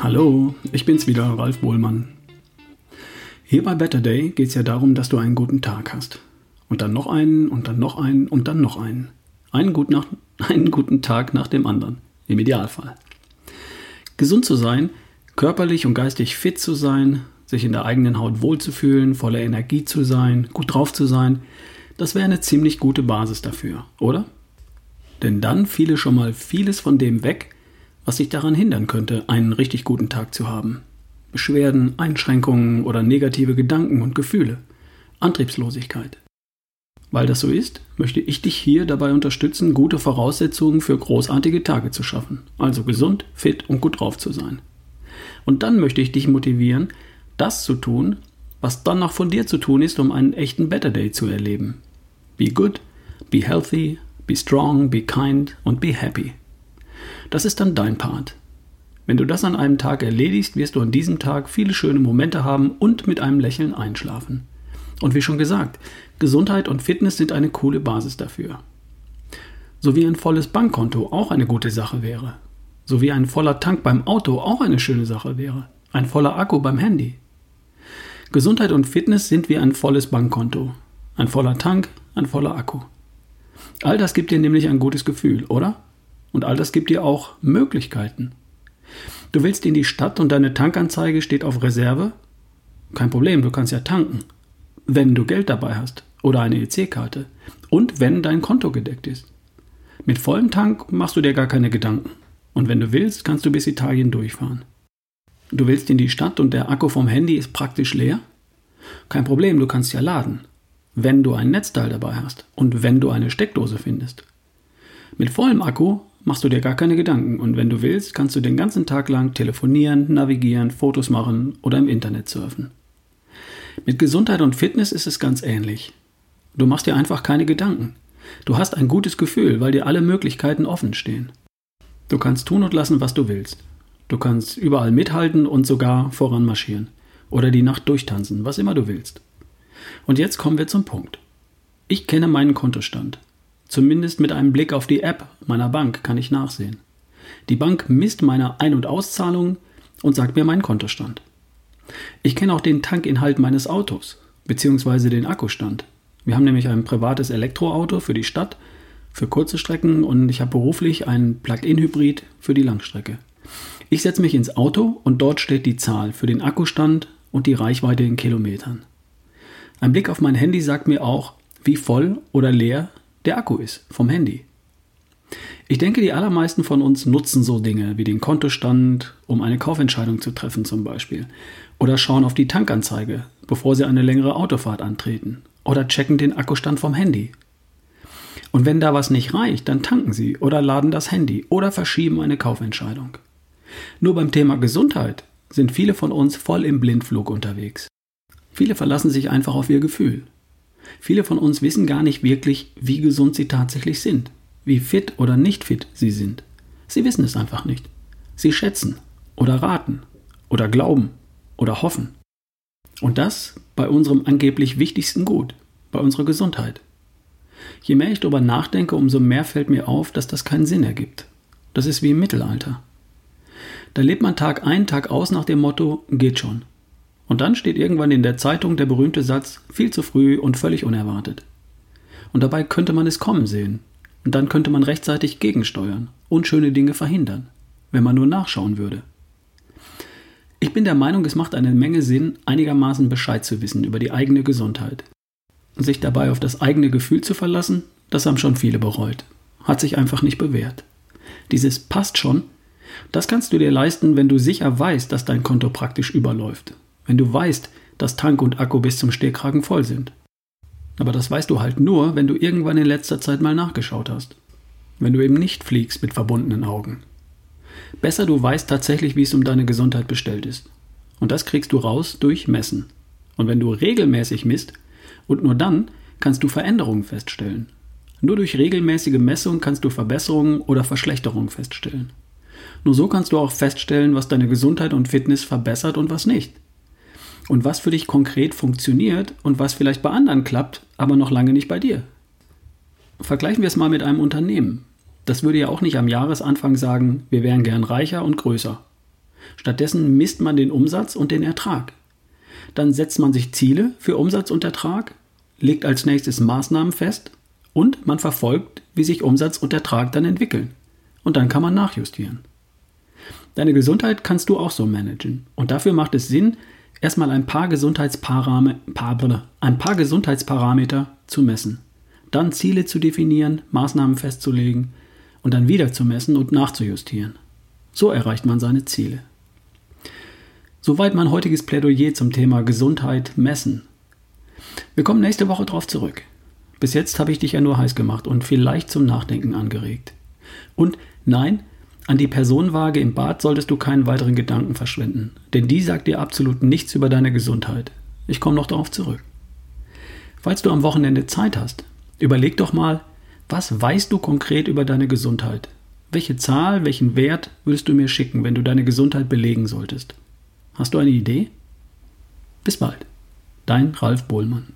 [0.00, 2.08] Hallo, ich bin's wieder, Ralf Bohlmann.
[3.44, 6.20] Hier bei Better Day geht es ja darum, dass du einen guten Tag hast.
[6.68, 9.10] Und dann noch einen und dann noch einen und dann noch einen.
[9.50, 10.06] Einen, gut nach,
[10.38, 11.98] einen guten Tag nach dem anderen.
[12.26, 12.94] Im Idealfall.
[14.16, 14.90] Gesund zu sein,
[15.36, 20.04] körperlich und geistig fit zu sein, sich in der eigenen Haut wohlzufühlen, voller Energie zu
[20.04, 21.42] sein, gut drauf zu sein,
[21.96, 24.24] das wäre eine ziemlich gute Basis dafür, oder?
[25.22, 27.54] Denn dann fiele schon mal vieles von dem weg,
[28.04, 30.82] was sich daran hindern könnte, einen richtig guten Tag zu haben.
[31.30, 34.58] Beschwerden, Einschränkungen oder negative Gedanken und Gefühle,
[35.20, 36.18] Antriebslosigkeit.
[37.10, 41.90] Weil das so ist, möchte ich dich hier dabei unterstützen, gute Voraussetzungen für großartige Tage
[41.90, 44.60] zu schaffen, also gesund, fit und gut drauf zu sein.
[45.44, 46.88] Und dann möchte ich dich motivieren,
[47.36, 48.16] das zu tun,
[48.60, 51.78] was dann noch von dir zu tun ist, um einen echten Better Day zu erleben.
[52.36, 52.80] Be good,
[53.30, 56.32] be healthy, be strong, be kind und be happy.
[57.30, 58.36] Das ist dann dein Part.
[59.06, 62.44] Wenn du das an einem Tag erledigst, wirst du an diesem Tag viele schöne Momente
[62.44, 64.46] haben und mit einem Lächeln einschlafen.
[65.00, 65.80] Und wie schon gesagt,
[66.20, 68.60] Gesundheit und Fitness sind eine coole Basis dafür.
[69.80, 72.34] So wie ein volles Bankkonto auch eine gute Sache wäre.
[72.84, 75.68] So wie ein voller Tank beim Auto auch eine schöne Sache wäre.
[75.92, 77.18] Ein voller Akku beim Handy.
[78.30, 80.74] Gesundheit und Fitness sind wie ein volles Bankkonto.
[81.16, 82.80] Ein voller Tank, ein voller Akku.
[83.82, 85.82] All das gibt dir nämlich ein gutes Gefühl, oder?
[86.32, 88.32] Und all das gibt dir auch Möglichkeiten.
[89.32, 92.12] Du willst in die Stadt und deine Tankanzeige steht auf Reserve?
[92.94, 94.20] Kein Problem, du kannst ja tanken.
[94.86, 97.26] Wenn du Geld dabei hast oder eine EC-Karte.
[97.70, 99.32] Und wenn dein Konto gedeckt ist.
[100.04, 102.10] Mit vollem Tank machst du dir gar keine Gedanken.
[102.52, 104.64] Und wenn du willst, kannst du bis Italien durchfahren.
[105.50, 108.20] Du willst in die Stadt und der Akku vom Handy ist praktisch leer?
[109.08, 110.40] Kein Problem, du kannst ja laden.
[110.94, 114.24] Wenn du ein Netzteil dabei hast und wenn du eine Steckdose findest.
[115.18, 118.40] Mit vollem Akku machst du dir gar keine Gedanken und wenn du willst, kannst du
[118.40, 122.70] den ganzen Tag lang telefonieren, navigieren, Fotos machen oder im Internet surfen.
[123.84, 125.92] Mit Gesundheit und Fitness ist es ganz ähnlich.
[126.54, 127.96] Du machst dir einfach keine Gedanken.
[128.44, 131.32] Du hast ein gutes Gefühl, weil dir alle Möglichkeiten offen stehen.
[132.08, 133.58] Du kannst tun und lassen, was du willst.
[134.08, 136.88] Du kannst überall mithalten und sogar voranmarschieren.
[137.30, 139.22] Oder die Nacht durchtanzen, was immer du willst.
[140.06, 141.18] Und jetzt kommen wir zum Punkt.
[141.88, 143.18] Ich kenne meinen Kontostand.
[143.72, 146.76] Zumindest mit einem Blick auf die App meiner Bank kann ich nachsehen.
[147.48, 149.56] Die Bank misst meine Ein- und Auszahlungen
[150.02, 151.22] und sagt mir meinen Kontostand.
[152.22, 155.08] Ich kenne auch den Tankinhalt meines Autos bzw.
[155.08, 155.86] den Akkustand.
[156.26, 158.58] Wir haben nämlich ein privates Elektroauto für die Stadt,
[159.10, 163.16] für kurze Strecken und ich habe beruflich ein Plug-in-Hybrid für die Langstrecke.
[163.88, 167.54] Ich setze mich ins Auto und dort steht die Zahl für den Akkustand und die
[167.54, 168.82] Reichweite in Kilometern.
[169.80, 171.32] Ein Blick auf mein Handy sagt mir auch,
[171.64, 172.90] wie voll oder leer
[173.24, 174.44] der Akku ist vom Handy.
[175.68, 180.20] Ich denke, die allermeisten von uns nutzen so Dinge wie den Kontostand, um eine Kaufentscheidung
[180.20, 181.26] zu treffen zum Beispiel.
[181.78, 185.42] Oder schauen auf die Tankanzeige, bevor sie eine längere Autofahrt antreten.
[185.64, 187.32] Oder checken den Akkustand vom Handy.
[188.50, 192.20] Und wenn da was nicht reicht, dann tanken sie oder laden das Handy oder verschieben
[192.20, 193.16] eine Kaufentscheidung.
[194.00, 197.88] Nur beim Thema Gesundheit sind viele von uns voll im Blindflug unterwegs.
[198.52, 200.24] Viele verlassen sich einfach auf ihr Gefühl.
[201.00, 204.30] Viele von uns wissen gar nicht wirklich, wie gesund sie tatsächlich sind,
[204.64, 206.42] wie fit oder nicht fit sie sind.
[206.88, 207.88] Sie wissen es einfach nicht.
[208.36, 208.98] Sie schätzen
[209.36, 210.02] oder raten
[210.48, 211.10] oder glauben
[211.56, 212.14] oder hoffen.
[213.00, 215.54] Und das bei unserem angeblich wichtigsten Gut,
[215.90, 216.80] bei unserer Gesundheit.
[217.82, 221.26] Je mehr ich darüber nachdenke, umso mehr fällt mir auf, dass das keinen Sinn ergibt.
[221.74, 222.82] Das ist wie im Mittelalter.
[223.94, 226.62] Da lebt man Tag ein, Tag aus nach dem Motto, geht schon.
[227.28, 230.84] Und dann steht irgendwann in der Zeitung der berühmte Satz, viel zu früh und völlig
[230.84, 231.44] unerwartet.
[232.32, 233.80] Und dabei könnte man es kommen sehen.
[234.24, 237.48] Und dann könnte man rechtzeitig gegensteuern und schöne Dinge verhindern,
[237.90, 239.02] wenn man nur nachschauen würde.
[240.60, 244.12] Ich bin der Meinung, es macht eine Menge Sinn, einigermaßen Bescheid zu wissen über die
[244.12, 245.02] eigene Gesundheit.
[245.76, 249.24] Sich dabei auf das eigene Gefühl zu verlassen, das haben schon viele bereut.
[249.64, 250.84] Hat sich einfach nicht bewährt.
[251.50, 252.44] Dieses passt schon,
[253.10, 256.74] das kannst du dir leisten, wenn du sicher weißt, dass dein Konto praktisch überläuft
[257.06, 260.12] wenn du weißt, dass Tank und Akku bis zum Stehkragen voll sind.
[260.98, 264.36] Aber das weißt du halt nur, wenn du irgendwann in letzter Zeit mal nachgeschaut hast.
[264.98, 267.02] Wenn du eben nicht fliegst mit verbundenen Augen.
[268.00, 270.68] Besser du weißt tatsächlich, wie es um deine Gesundheit bestellt ist.
[271.20, 272.86] Und das kriegst du raus durch Messen.
[273.36, 274.74] Und wenn du regelmäßig misst,
[275.26, 275.90] und nur dann
[276.20, 277.68] kannst du Veränderungen feststellen.
[278.20, 282.10] Nur durch regelmäßige Messung kannst du Verbesserungen oder Verschlechterungen feststellen.
[282.84, 286.52] Nur so kannst du auch feststellen, was deine Gesundheit und Fitness verbessert und was nicht
[287.48, 291.52] und was für dich konkret funktioniert und was vielleicht bei anderen klappt, aber noch lange
[291.52, 292.02] nicht bei dir.
[293.20, 294.84] Vergleichen wir es mal mit einem Unternehmen.
[295.24, 298.82] Das würde ja auch nicht am Jahresanfang sagen, wir wären gern reicher und größer.
[299.56, 301.92] Stattdessen misst man den Umsatz und den Ertrag.
[302.74, 305.14] Dann setzt man sich Ziele für Umsatz und Ertrag,
[305.60, 307.30] legt als nächstes Maßnahmen fest
[307.72, 310.72] und man verfolgt, wie sich Umsatz und Ertrag dann entwickeln.
[311.22, 312.40] Und dann kann man nachjustieren.
[313.54, 315.46] Deine Gesundheit kannst du auch so managen.
[315.54, 316.56] Und dafür macht es Sinn,
[317.02, 321.80] erstmal ein paar, Gesundheitsparameter, ein paar Gesundheitsparameter zu messen.
[322.30, 324.94] Dann Ziele zu definieren, Maßnahmen festzulegen
[325.42, 327.34] und dann wieder zu messen und nachzujustieren.
[327.92, 329.22] So erreicht man seine Ziele.
[330.80, 333.82] Soweit mein heutiges Plädoyer zum Thema Gesundheit messen.
[334.94, 336.22] Wir kommen nächste Woche darauf zurück.
[336.80, 340.14] Bis jetzt habe ich dich ja nur heiß gemacht und vielleicht zum Nachdenken angeregt.
[340.74, 341.62] Und nein,
[342.06, 346.18] an die Personenwaage im Bad solltest du keinen weiteren Gedanken verschwenden, denn die sagt dir
[346.18, 347.92] absolut nichts über deine Gesundheit.
[348.26, 349.22] Ich komme noch darauf zurück.
[350.40, 351.84] Falls du am Wochenende Zeit hast,
[352.18, 353.00] überleg doch mal,
[353.48, 355.68] was weißt du konkret über deine Gesundheit?
[356.10, 360.14] Welche Zahl, welchen Wert würdest du mir schicken, wenn du deine Gesundheit belegen solltest?
[360.74, 361.50] Hast du eine Idee?
[362.64, 363.06] Bis bald.
[363.66, 364.68] Dein Ralf Bohlmann.